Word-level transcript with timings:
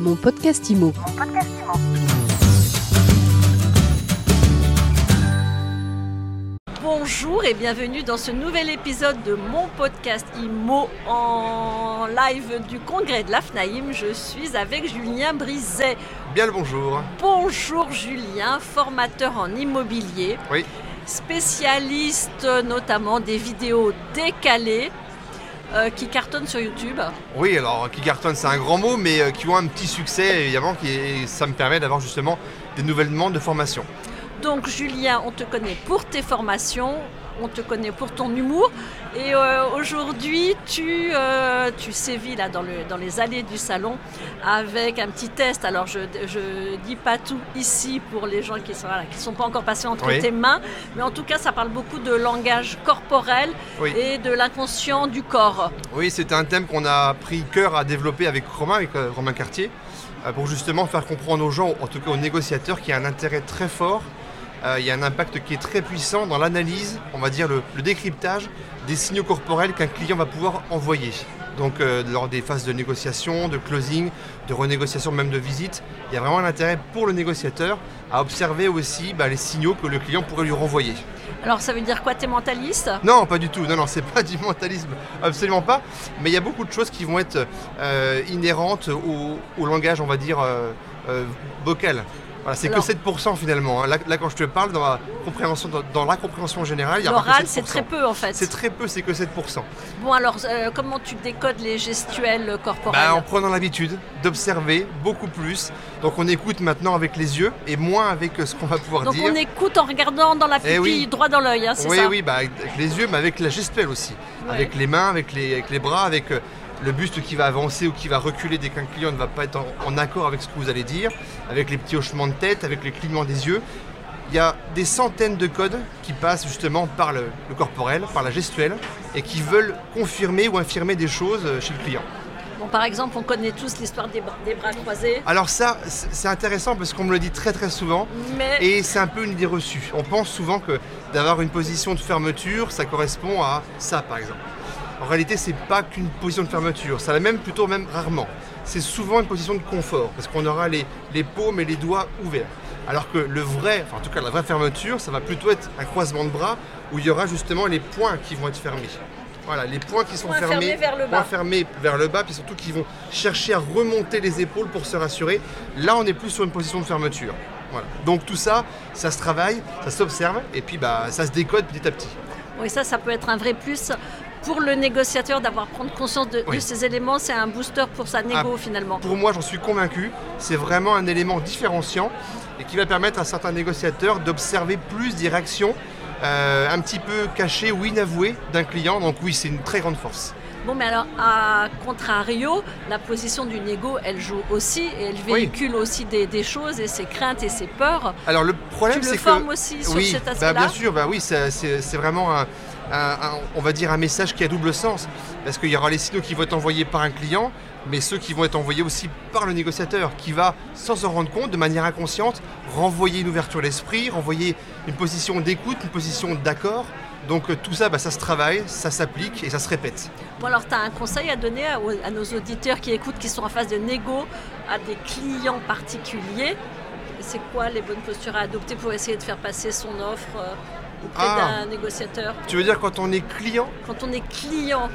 Mon 0.00 0.16
podcast 0.16 0.70
IMO. 0.70 0.92
Bonjour 6.82 7.44
et 7.44 7.52
bienvenue 7.54 8.02
dans 8.02 8.16
ce 8.16 8.30
nouvel 8.30 8.70
épisode 8.70 9.22
de 9.24 9.34
mon 9.34 9.68
podcast 9.76 10.26
IMO 10.42 10.88
en 11.06 12.06
live 12.06 12.62
du 12.68 12.78
congrès 12.80 13.24
de 13.24 13.30
l'AFNAIM. 13.30 13.92
Je 13.92 14.12
suis 14.14 14.56
avec 14.56 14.88
Julien 14.88 15.34
Brizet. 15.34 15.96
Bien 16.34 16.46
le 16.46 16.52
bonjour. 16.52 17.02
Bonjour 17.20 17.90
Julien, 17.92 18.58
formateur 18.58 19.36
en 19.36 19.54
immobilier, 19.54 20.38
Oui, 20.50 20.64
spécialiste 21.04 22.46
notamment 22.64 23.20
des 23.20 23.36
vidéos 23.36 23.92
décalées 24.14 24.90
qui 25.94 26.08
cartonnent 26.08 26.46
sur 26.46 26.60
YouTube. 26.60 26.98
oui, 27.36 27.56
alors 27.58 27.90
qui 27.90 28.00
cartonne 28.00 28.34
c'est 28.34 28.46
un 28.48 28.58
grand 28.58 28.78
mot, 28.78 28.96
mais 28.96 29.20
euh, 29.20 29.30
qui 29.30 29.46
ont 29.48 29.56
un 29.56 29.66
petit 29.66 29.86
succès 29.86 30.42
évidemment, 30.42 30.74
qui 30.74 30.88
est- 30.90 31.26
ça 31.26 31.46
me 31.46 31.52
permet 31.52 31.78
d'avoir 31.80 32.00
justement 32.00 32.38
des 32.76 32.82
nouvelles 32.82 33.10
demandes 33.10 33.32
de 33.32 33.38
formation. 33.38 33.84
Donc 34.42 34.66
Julien, 34.68 35.22
on 35.24 35.30
te 35.30 35.44
connaît 35.44 35.76
pour 35.86 36.04
tes 36.04 36.22
formations, 36.22 36.94
on 37.42 37.48
te 37.48 37.60
connaît 37.60 37.92
pour 37.92 38.10
ton 38.12 38.34
humour. 38.34 38.70
Et 39.16 39.34
euh, 39.34 39.64
aujourd'hui, 39.76 40.54
tu, 40.66 41.10
euh, 41.12 41.70
tu 41.76 41.92
sévis 41.92 42.36
là 42.36 42.48
dans, 42.48 42.62
le- 42.62 42.84
dans 42.88 42.96
les 42.96 43.18
allées 43.20 43.42
du 43.42 43.56
salon 43.58 43.96
avec 44.44 44.98
un 44.98 45.08
petit 45.08 45.28
test. 45.28 45.64
Alors 45.64 45.86
je 45.86 45.98
ne 46.00 46.76
dis 46.86 46.96
pas 46.96 47.18
tout 47.18 47.38
ici 47.56 48.00
pour 48.12 48.26
les 48.26 48.42
gens 48.42 48.54
qui 48.64 48.70
ne 48.70 48.76
sont, 48.76 48.86
voilà, 48.86 49.04
qui 49.10 49.18
sont 49.18 49.32
pas 49.32 49.44
encore 49.44 49.64
passés 49.64 49.88
entre 49.88 50.06
Oui. 50.06 50.20
tes 50.20 50.30
mains. 50.30 50.60
Mais 50.96 51.02
en 51.02 51.10
tout 51.10 51.24
cas, 51.24 51.38
ça 51.38 51.52
parle 51.52 51.68
beaucoup 51.68 51.98
de 51.98 52.12
langage 52.14 52.78
corporel 52.84 53.50
Oui. 53.80 53.92
et 53.96 54.18
de 54.18 54.30
l'inconscient 54.30 55.06
du 55.06 55.22
corps. 55.22 55.72
Oui, 55.94 56.10
c'est 56.10 56.32
un 56.32 56.44
thème 56.44 56.66
qu'on 56.66 56.84
a 56.84 57.14
pris 57.14 57.42
cœur 57.52 57.74
à 57.76 57.84
développer 57.84 58.26
avec 58.26 58.44
Romain, 58.46 58.76
avec 58.76 58.94
euh, 58.94 59.10
Romain 59.14 59.32
Cartier, 59.32 59.70
pour 60.34 60.46
justement 60.46 60.86
faire 60.86 61.06
comprendre 61.06 61.44
aux 61.44 61.50
gens, 61.50 61.72
en 61.80 61.86
tout 61.86 61.98
cas 62.00 62.10
aux 62.10 62.16
négociateurs, 62.16 62.80
qu'il 62.80 62.90
y 62.90 62.92
a 62.92 62.98
un 62.98 63.06
intérêt 63.06 63.40
très 63.40 63.68
fort, 63.68 64.02
il 64.78 64.84
y 64.84 64.90
a 64.90 64.94
un 64.94 65.02
impact 65.02 65.42
qui 65.44 65.54
est 65.54 65.60
très 65.60 65.82
puissant 65.82 66.26
dans 66.26 66.38
l'analyse, 66.38 67.00
on 67.14 67.18
va 67.18 67.30
dire 67.30 67.48
le, 67.48 67.62
le 67.76 67.82
décryptage 67.82 68.48
des 68.86 68.96
signaux 68.96 69.24
corporels 69.24 69.72
qu'un 69.72 69.86
client 69.86 70.16
va 70.16 70.26
pouvoir 70.26 70.62
envoyer. 70.70 71.12
Donc 71.58 71.80
euh, 71.80 72.02
lors 72.10 72.28
des 72.28 72.40
phases 72.40 72.64
de 72.64 72.72
négociation, 72.72 73.48
de 73.48 73.58
closing, 73.58 74.10
de 74.48 74.54
renégociation, 74.54 75.12
même 75.12 75.30
de 75.30 75.38
visite, 75.38 75.82
il 76.10 76.14
y 76.14 76.16
a 76.16 76.20
vraiment 76.20 76.38
un 76.38 76.44
intérêt 76.44 76.78
pour 76.92 77.06
le 77.06 77.12
négociateur 77.12 77.78
à 78.10 78.20
observer 78.20 78.68
aussi 78.68 79.12
bah, 79.14 79.28
les 79.28 79.36
signaux 79.36 79.74
que 79.74 79.86
le 79.86 79.98
client 79.98 80.22
pourrait 80.22 80.44
lui 80.44 80.52
renvoyer. 80.52 80.94
Alors 81.44 81.60
ça 81.60 81.72
veut 81.72 81.80
dire 81.80 82.02
quoi 82.02 82.14
T'es 82.14 82.26
mentaliste? 82.26 82.90
Non, 83.04 83.26
pas 83.26 83.38
du 83.38 83.48
tout. 83.48 83.66
Non, 83.66 83.76
non, 83.76 83.86
c'est 83.86 84.04
pas 84.04 84.22
du 84.22 84.38
mentalisme, 84.38 84.90
absolument 85.22 85.62
pas. 85.62 85.82
Mais 86.22 86.30
il 86.30 86.32
y 86.32 86.36
a 86.36 86.40
beaucoup 86.40 86.64
de 86.64 86.72
choses 86.72 86.90
qui 86.90 87.04
vont 87.04 87.18
être 87.18 87.46
euh, 87.78 88.22
inhérentes 88.30 88.88
au, 88.88 89.38
au 89.58 89.66
langage, 89.66 90.00
on 90.00 90.06
va 90.06 90.16
dire, 90.16 90.38
euh, 90.40 90.72
euh, 91.08 91.24
vocal. 91.64 92.04
Voilà, 92.42 92.56
c'est 92.56 92.68
que 92.68 92.72
Alors- 92.74 92.84
7% 92.84 93.36
finalement. 93.36 93.82
hein. 93.82 93.86
Là, 93.86 93.98
là, 94.06 94.16
quand 94.16 94.28
je 94.30 94.36
te 94.36 94.44
parle, 94.44 94.72
dans 94.72 94.80
la 94.80 94.98
compréhension, 95.24 95.68
dans, 95.68 95.82
dans 95.92 96.04
la 96.06 96.16
compréhension 96.16 96.64
générale, 96.64 97.00
il 97.00 97.04
y 97.04 97.08
a 97.08 97.10
L'oral, 97.10 97.42
7%. 97.44 97.46
c'est 97.46 97.62
très 97.62 97.82
peu 97.82 98.04
en 98.06 98.14
fait. 98.14 98.34
C'est 98.34 98.48
très 98.48 98.70
peu, 98.70 98.86
c'est 98.88 99.02
que 99.02 99.12
7%. 99.12 99.26
Bon 100.02 100.12
alors, 100.12 100.36
euh, 100.46 100.70
comment 100.74 100.98
tu 100.98 101.14
décodes 101.16 101.60
les 101.60 101.76
gestuels 101.78 102.58
corporels 102.64 102.98
Bah, 103.08 103.14
en 103.14 103.22
prenant 103.22 103.48
l'habitude 103.48 103.98
d'observer 104.22 104.86
beaucoup 105.04 105.28
plus. 105.28 105.70
Donc 106.02 106.14
on 106.18 106.26
écoute 106.28 106.60
maintenant 106.60 106.94
avec 106.94 107.16
les 107.16 107.38
yeux 107.38 107.52
et 107.66 107.76
moins 107.76 108.08
avec 108.08 108.38
euh, 108.40 108.46
ce 108.46 108.54
qu'on 108.54 108.66
va 108.66 108.78
pouvoir 108.78 109.02
Donc 109.04 109.14
dire. 109.14 109.30
on 109.30 109.34
écoute 109.34 109.76
en 109.76 109.84
regardant 109.84 110.34
dans 110.34 110.46
la 110.46 110.56
Eh 110.64 110.76
pupille, 110.76 110.80
oui. 110.80 111.06
droit 111.06 111.28
dans 111.28 111.40
l'œil, 111.40 111.66
hein, 111.66 111.74
c'est 111.76 111.88
Oui, 111.90 111.98
ça 111.98 112.08
oui, 112.08 112.22
bah, 112.22 112.34
avec 112.36 112.50
les 112.78 112.98
yeux, 112.98 113.06
mais 113.10 113.18
avec 113.18 113.38
la 113.38 113.50
gestuelle 113.50 113.88
aussi. 113.88 114.14
Ouais. 114.46 114.54
Avec 114.54 114.74
les 114.74 114.86
mains, 114.86 115.10
avec 115.10 115.32
les, 115.34 115.52
avec 115.52 115.68
les 115.70 115.78
bras, 115.78 116.04
avec 116.04 116.30
euh, 116.30 116.40
le 116.82 116.92
buste 116.92 117.20
qui 117.22 117.36
va 117.36 117.46
avancer 117.46 117.86
ou 117.86 117.92
qui 117.92 118.08
va 118.08 118.18
reculer 118.18 118.58
dès 118.58 118.70
qu'un 118.70 118.84
client 118.86 119.12
ne 119.12 119.16
va 119.16 119.26
pas 119.26 119.44
être 119.44 119.56
en, 119.56 119.66
en 119.86 119.98
accord 119.98 120.26
avec 120.26 120.40
ce 120.42 120.48
que 120.48 120.52
vous 120.56 120.68
allez 120.70 120.84
dire, 120.84 121.10
avec 121.50 121.70
les 121.70 121.76
petits 121.78 121.96
hochements 121.96 122.26
de 122.26 122.32
tête, 122.32 122.64
avec 122.64 122.82
les 122.84 122.90
clignements 122.90 123.24
des 123.24 123.46
yeux. 123.46 123.60
Il 124.30 124.36
y 124.36 124.38
a 124.38 124.54
des 124.76 124.84
centaines 124.84 125.36
de 125.36 125.46
codes 125.48 125.78
qui 126.02 126.12
passent 126.12 126.46
justement 126.46 126.86
par 126.86 127.12
le, 127.12 127.24
le 127.48 127.54
corporel, 127.54 128.02
par 128.14 128.22
la 128.22 128.30
gestuelle, 128.30 128.76
et 129.14 129.22
qui 129.22 129.42
veulent 129.42 129.74
confirmer 129.92 130.46
ou 130.48 130.56
infirmer 130.56 130.94
des 130.94 131.08
choses 131.08 131.42
euh, 131.44 131.60
chez 131.60 131.72
le 131.74 131.80
client. 131.84 132.02
Bon, 132.60 132.68
par 132.68 132.84
exemple, 132.84 133.16
on 133.18 133.22
connaît 133.22 133.50
tous 133.50 133.78
l'histoire 133.80 134.06
des, 134.08 134.20
bras- 134.20 134.36
des 134.44 134.54
bras 134.54 134.70
croisés, 134.72 135.20
Alors 135.26 135.48
ça, 135.48 135.78
c'est 135.86 136.14
c'est 136.14 136.28
intéressant 136.28 136.76
parce 136.76 136.92
qu'on 136.92 137.04
me 137.04 137.10
le 137.10 137.18
dit 137.18 137.30
très 137.30 137.52
très 137.52 137.70
souvent, 137.70 138.06
mais 138.38 138.58
Et 138.64 138.82
c'est 138.84 138.98
un 139.00 139.06
peu 139.08 139.24
une 139.24 139.32
idée 139.32 139.46
reçue. 139.46 139.90
On 139.94 140.02
pense 140.04 140.28
souvent 140.28 140.60
que 140.60 140.78
d'avoir 141.12 141.40
une 141.40 141.48
position 141.48 141.94
de 141.94 142.00
fermeture, 142.00 142.70
ça 142.70 142.84
correspond 142.84 143.42
à 143.42 143.62
ça, 143.78 144.00
par 144.02 144.18
exemple. 144.18 144.38
En 145.00 145.06
réalité, 145.06 145.36
c'est 145.36 145.54
pas 145.54 145.82
qu'une 145.82 146.08
position 146.08 146.42
de 146.42 146.48
fermeture. 146.48 147.00
Ça 147.00 147.12
l'est 147.12 147.20
même 147.20 147.38
plutôt 147.38 147.66
même 147.66 147.86
rarement. 147.92 148.28
C'est 148.64 148.80
souvent 148.80 149.20
une 149.20 149.26
position 149.26 149.54
de 149.54 149.60
confort 149.60 150.10
parce 150.10 150.28
qu'on 150.28 150.44
aura 150.44 150.68
les, 150.68 150.84
les 151.14 151.24
paumes 151.24 151.58
et 151.60 151.64
les 151.64 151.76
doigts 151.76 152.06
ouverts. 152.24 152.46
Alors 152.86 153.10
que 153.10 153.18
le 153.18 153.40
vrai, 153.40 153.84
enfin 153.86 153.96
en 153.98 154.00
tout 154.00 154.10
cas 154.10 154.20
la 154.20 154.30
vraie 154.30 154.42
fermeture, 154.42 155.00
ça 155.00 155.10
va 155.10 155.20
plutôt 155.20 155.50
être 155.50 155.70
un 155.78 155.84
croisement 155.84 156.24
de 156.24 156.28
bras 156.30 156.56
où 156.92 156.98
il 156.98 157.04
y 157.06 157.10
aura 157.10 157.26
justement 157.26 157.66
les 157.66 157.80
points 157.80 158.18
qui 158.18 158.34
vont 158.34 158.48
être 158.48 158.58
fermés. 158.58 158.88
Voilà, 159.46 159.64
les 159.64 159.78
points 159.78 160.04
qui 160.04 160.16
sont 160.16 160.28
Points 160.28 160.36
fermés, 160.38 160.66
fermés 160.66 160.76
vers 160.76 160.96
le 160.96 161.04
bas. 161.06 161.16
points 161.18 161.24
fermés 161.24 161.66
vers 161.82 161.96
le 161.96 162.08
bas, 162.08 162.22
puis 162.22 162.34
surtout 162.34 162.54
qui 162.54 162.72
vont 162.72 162.84
chercher 163.10 163.54
à 163.54 163.58
remonter 163.58 164.20
les 164.20 164.40
épaules 164.40 164.68
pour 164.68 164.84
se 164.86 164.96
rassurer. 164.96 165.40
Là, 165.78 165.96
on 165.96 166.04
est 166.04 166.12
plus 166.12 166.30
sur 166.30 166.44
une 166.44 166.50
position 166.50 166.78
de 166.80 166.84
fermeture. 166.84 167.34
Voilà. 167.72 167.86
Donc 168.04 168.26
tout 168.26 168.36
ça, 168.36 168.64
ça 168.92 169.10
se 169.10 169.18
travaille, 169.18 169.62
ça 169.84 169.90
s'observe, 169.90 170.40
et 170.54 170.60
puis 170.60 170.76
bah, 170.76 171.06
ça 171.10 171.26
se 171.26 171.32
décode 171.32 171.64
petit 171.66 171.86
à 171.88 171.90
petit. 171.90 172.08
oui, 172.60 172.68
ça, 172.68 172.84
ça 172.84 172.98
peut 172.98 173.10
être 173.10 173.28
un 173.28 173.36
vrai 173.38 173.54
plus 173.54 173.92
pour 174.42 174.60
le 174.60 174.74
négociateur 174.74 175.40
d'avoir 175.40 175.66
prendre 175.66 175.92
conscience 175.92 176.28
de, 176.30 176.44
ces 176.58 176.84
éléments. 176.84 177.18
C'est 177.18 177.32
un 177.32 177.46
booster 177.46 177.84
pour 177.94 178.08
sa 178.08 178.22
négo 178.22 178.52
Ah, 178.54 178.58
finalement. 178.58 178.98
Pour 178.98 179.16
moi, 179.16 179.32
j'en 179.32 179.40
suis 179.40 179.58
convaincu, 179.58 180.10
c'est 180.38 180.56
vraiment 180.56 180.94
un 180.94 181.06
élément 181.06 181.40
différenciant 181.40 182.10
et 182.58 182.64
qui 182.64 182.76
va 182.76 182.86
permettre 182.86 183.18
à 183.18 183.24
certains 183.24 183.52
négociateurs 183.52 184.20
d'observer 184.20 184.78
plus 184.96 185.14
des 185.14 185.28
réactions 185.28 185.74
euh, 186.22 186.68
un 186.70 186.80
petit 186.80 186.98
peu 186.98 187.28
cachées 187.34 187.72
ou 187.72 187.84
inavouées 187.84 188.34
d'un 188.52 188.64
client. 188.64 189.00
Donc 189.00 189.16
oui, 189.22 189.32
c'est 189.32 189.48
une 189.48 189.62
très 189.62 189.80
grande 189.80 189.96
force. 189.96 190.34
Bon, 190.66 190.74
mais 190.74 190.84
alors, 190.84 191.06
à 191.18 191.68
contrario, 191.86 192.62
la 192.90 192.98
position 192.98 193.46
du 193.46 193.58
négo, 193.60 193.96
elle 194.04 194.20
joue 194.20 194.42
aussi 194.50 194.82
et 194.82 195.04
elle 195.04 195.14
Oui. 195.26 195.32
véhicule 195.32 195.74
aussi 195.74 196.04
des, 196.04 196.26
des 196.26 196.42
choses 196.42 196.80
et 196.80 196.86
ses 196.86 197.04
craintes 197.04 197.42
et 197.42 197.48
ses 197.48 197.66
peurs. 197.66 198.14
Alors 198.26 198.44
le 198.44 198.52
problème, 198.70 199.00
tu 199.00 199.06
c'est 199.06 199.12
le 199.12 199.16
que... 199.16 199.22
formes 199.22 199.48
aussi 199.48 199.82
sur 199.82 199.94
oui, 199.94 200.04
cet 200.04 200.26
bah, 200.26 200.32
aspect-là 200.32 200.52
bien 200.52 200.68
sûr, 200.68 200.92
bah 200.92 201.06
oui, 201.08 201.18
c'est 201.20 201.96
vraiment 201.96 202.36
un, 202.36 202.46
un- 202.96 203.38
on 203.54 203.60
va 203.60 203.72
dire 203.72 203.92
un 203.92 203.96
message 203.96 204.34
qui 204.34 204.44
a 204.44 204.48
double 204.48 204.72
sens. 204.74 205.08
Parce 205.44 205.58
qu'il 205.58 205.70
y 205.70 205.76
aura 205.76 205.90
les 205.90 205.98
signaux 205.98 206.20
qui 206.20 206.34
vont 206.34 206.42
être 206.42 206.52
envoyés 206.54 206.84
par 206.84 207.00
un 207.02 207.10
client, 207.10 207.50
mais 207.86 208.00
ceux 208.00 208.18
qui 208.18 208.34
vont 208.34 208.44
être 208.44 208.56
envoyés 208.56 208.82
aussi 208.82 209.08
par 209.32 209.46
le 209.46 209.52
négociateur, 209.52 210.14
qui 210.16 210.32
va, 210.32 210.54
sans 210.74 210.96
s'en 210.96 211.10
rendre 211.10 211.30
compte, 211.30 211.50
de 211.50 211.56
manière 211.56 211.84
inconsciente, 211.84 212.42
renvoyer 212.74 213.20
une 213.20 213.28
ouverture 213.28 213.62
d'esprit, 213.62 214.10
renvoyer 214.10 214.54
une 214.86 214.94
position 214.94 215.40
d'écoute, 215.40 215.78
une 215.82 215.88
position 215.90 216.34
d'accord. 216.34 216.84
Donc 217.28 217.48
euh, 217.50 217.56
tout 217.62 217.74
ça, 217.74 217.88
bah, 217.88 217.98
ça 217.98 218.10
se 218.10 218.18
travaille, 218.18 218.62
ça 218.66 218.90
s'applique 218.90 219.44
et 219.44 219.50
ça 219.50 219.58
se 219.58 219.68
répète. 219.68 220.10
Bon, 220.40 220.46
alors, 220.46 220.66
tu 220.66 220.74
as 220.74 220.80
un 220.80 220.90
conseil 220.90 221.30
à 221.30 221.36
donner 221.36 221.66
à, 221.66 221.78
à 222.04 222.10
nos 222.10 222.24
auditeurs 222.24 222.80
qui 222.80 222.92
écoutent, 222.92 223.18
qui 223.18 223.28
sont 223.28 223.42
en 223.42 223.48
phase 223.50 223.68
de 223.68 223.76
négo 223.76 224.26
à 224.70 224.78
des 224.78 224.96
clients 225.04 225.60
particuliers? 225.66 226.56
C'est 227.20 227.40
quoi 227.52 227.68
les 227.68 227.82
bonnes 227.82 228.00
postures 228.00 228.34
à 228.34 228.40
adopter 228.40 228.74
pour 228.74 228.92
essayer 228.94 229.16
de 229.18 229.22
faire 229.22 229.36
passer 229.36 229.70
son 229.72 229.90
offre 230.00 230.36
euh, 230.38 230.54
auprès 231.04 231.24
Ah. 231.26 231.60
d'un 231.64 231.66
négociateur 231.70 232.34
Tu 232.46 232.56
veux 232.56 232.64
dire 232.64 232.78
quand 232.80 232.98
on 232.98 233.10
est 233.12 233.20
client 233.26 233.68
Quand 233.86 234.02
on 234.02 234.12
est 234.12 234.26
client, 234.28 234.88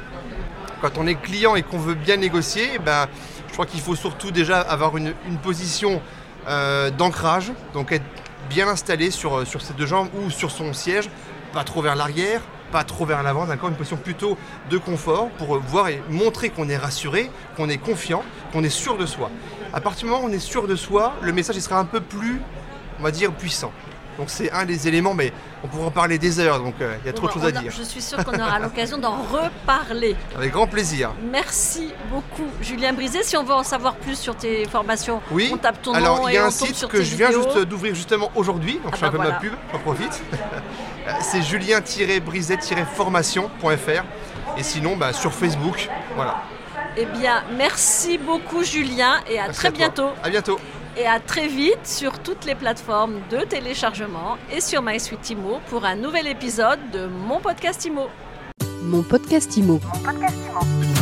quand 0.80 0.98
on 0.98 1.06
est 1.06 1.14
client 1.14 1.56
et 1.56 1.62
qu'on 1.62 1.78
veut 1.78 1.94
bien 1.94 2.16
négocier, 2.16 2.70
eh 2.74 2.78
ben, 2.78 3.06
je 3.48 3.52
crois 3.52 3.66
qu'il 3.66 3.80
faut 3.80 3.96
surtout 3.96 4.30
déjà 4.30 4.60
avoir 4.60 4.96
une, 4.96 5.14
une 5.26 5.38
position 5.38 6.02
euh, 6.48 6.90
d'ancrage, 6.90 7.52
donc 7.74 7.92
être 7.92 8.04
bien 8.50 8.68
installé 8.68 9.10
sur, 9.10 9.38
euh, 9.38 9.44
sur 9.44 9.60
ses 9.62 9.72
deux 9.74 9.86
jambes 9.86 10.08
ou 10.14 10.30
sur 10.30 10.50
son 10.50 10.72
siège, 10.72 11.10
pas 11.52 11.64
trop 11.64 11.82
vers 11.82 11.96
l'arrière, 11.96 12.40
pas 12.70 12.84
trop 12.84 13.06
vers 13.06 13.22
l'avant, 13.22 13.46
d'accord, 13.46 13.68
une 13.70 13.74
position 13.76 13.96
plutôt 13.96 14.36
de 14.70 14.78
confort 14.78 15.30
pour 15.38 15.56
euh, 15.56 15.62
voir 15.66 15.88
et 15.88 16.02
montrer 16.10 16.50
qu'on 16.50 16.68
est 16.68 16.76
rassuré, 16.76 17.30
qu'on 17.56 17.68
est 17.68 17.78
confiant, 17.78 18.22
qu'on 18.52 18.62
est 18.62 18.68
sûr 18.68 18.96
de 18.98 19.06
soi. 19.06 19.30
À 19.72 19.80
partir 19.80 20.06
du 20.06 20.10
moment 20.12 20.24
où 20.24 20.28
on 20.28 20.32
est 20.32 20.38
sûr 20.38 20.68
de 20.68 20.76
soi, 20.76 21.14
le 21.22 21.32
message 21.32 21.56
il 21.56 21.62
sera 21.62 21.78
un 21.78 21.84
peu 21.84 22.00
plus, 22.00 22.40
on 23.00 23.02
va 23.02 23.10
dire, 23.10 23.32
puissant. 23.32 23.72
Donc 24.18 24.30
c'est 24.30 24.50
un 24.50 24.64
des 24.64 24.88
éléments, 24.88 25.12
mais 25.14 25.30
on 25.62 25.68
pourra 25.68 25.86
en 25.88 25.90
parler 25.90 26.16
des 26.18 26.40
heures, 26.40 26.58
donc 26.60 26.74
euh, 26.80 26.96
il 27.04 27.06
y 27.06 27.10
a 27.10 27.12
trop 27.12 27.26
de 27.26 27.32
choses 27.32 27.44
à 27.44 27.48
a- 27.48 27.52
dire. 27.52 27.70
Je 27.76 27.82
suis 27.82 28.00
sûre 28.00 28.24
qu'on 28.24 28.38
aura 28.40 28.58
l'occasion 28.58 28.96
d'en 28.98 29.16
reparler. 29.32 30.16
Avec 30.36 30.52
grand 30.52 30.66
plaisir. 30.66 31.10
Merci 31.30 31.92
beaucoup, 32.10 32.48
Julien 32.62 32.94
Brisé. 32.94 33.22
Si 33.22 33.36
on 33.36 33.44
veut 33.44 33.52
en 33.54 33.62
savoir 33.62 33.96
plus 33.96 34.18
sur 34.18 34.34
tes 34.34 34.64
formations, 34.66 35.20
Oui. 35.30 35.50
on 35.52 35.58
tape 35.58 35.82
ton 35.82 35.92
Alors, 35.92 36.22
nom 36.22 36.28
il 36.28 36.34
y 36.34 36.38
a 36.38 36.46
un 36.46 36.50
site 36.50 36.86
que 36.86 37.02
je 37.02 37.14
viens 37.16 37.28
vidéos. 37.28 37.42
juste 37.44 37.58
d'ouvrir 37.66 37.94
justement 37.94 38.30
aujourd'hui, 38.34 38.80
donc 38.82 38.92
Ah 38.92 38.94
je 38.94 38.98
fais 39.00 39.06
un 39.06 39.10
bah 39.10 39.18
peu 39.18 39.22
voilà. 39.22 39.34
ma 39.34 39.40
pub, 39.40 39.52
j'en 39.72 39.78
profite. 39.80 40.22
Euh, 40.32 40.36
C'est 41.20 41.42
julien-brisette-formation.fr 41.42 44.04
et 44.58 44.62
sinon 44.62 44.96
bah, 44.96 45.12
sur 45.12 45.32
Facebook. 45.32 45.88
Voilà. 46.14 46.36
Eh 46.96 47.04
bien, 47.04 47.42
merci 47.58 48.16
beaucoup, 48.16 48.64
Julien, 48.64 49.20
et 49.28 49.38
à 49.38 49.42
Merci 49.48 49.58
très 49.58 49.68
à 49.68 49.70
bientôt. 49.70 50.08
À 50.24 50.30
bientôt. 50.30 50.58
Et 50.98 51.06
à 51.06 51.20
très 51.20 51.46
vite 51.46 51.84
sur 51.84 52.18
toutes 52.20 52.46
les 52.46 52.54
plateformes 52.54 53.20
de 53.30 53.44
téléchargement 53.44 54.38
et 54.50 54.62
sur 54.62 54.80
MySuite 54.80 55.28
Imo 55.30 55.58
pour 55.68 55.84
un 55.84 55.94
nouvel 55.94 56.26
épisode 56.26 56.78
de 56.90 57.06
mon 57.06 57.38
podcast 57.38 57.84
Imo. 57.84 58.06
Mon 58.82 59.02
podcast 59.02 59.56
IMO. 59.56 59.80
Mon 59.92 60.00
podcast 60.02 60.36
Imo. 60.48 60.95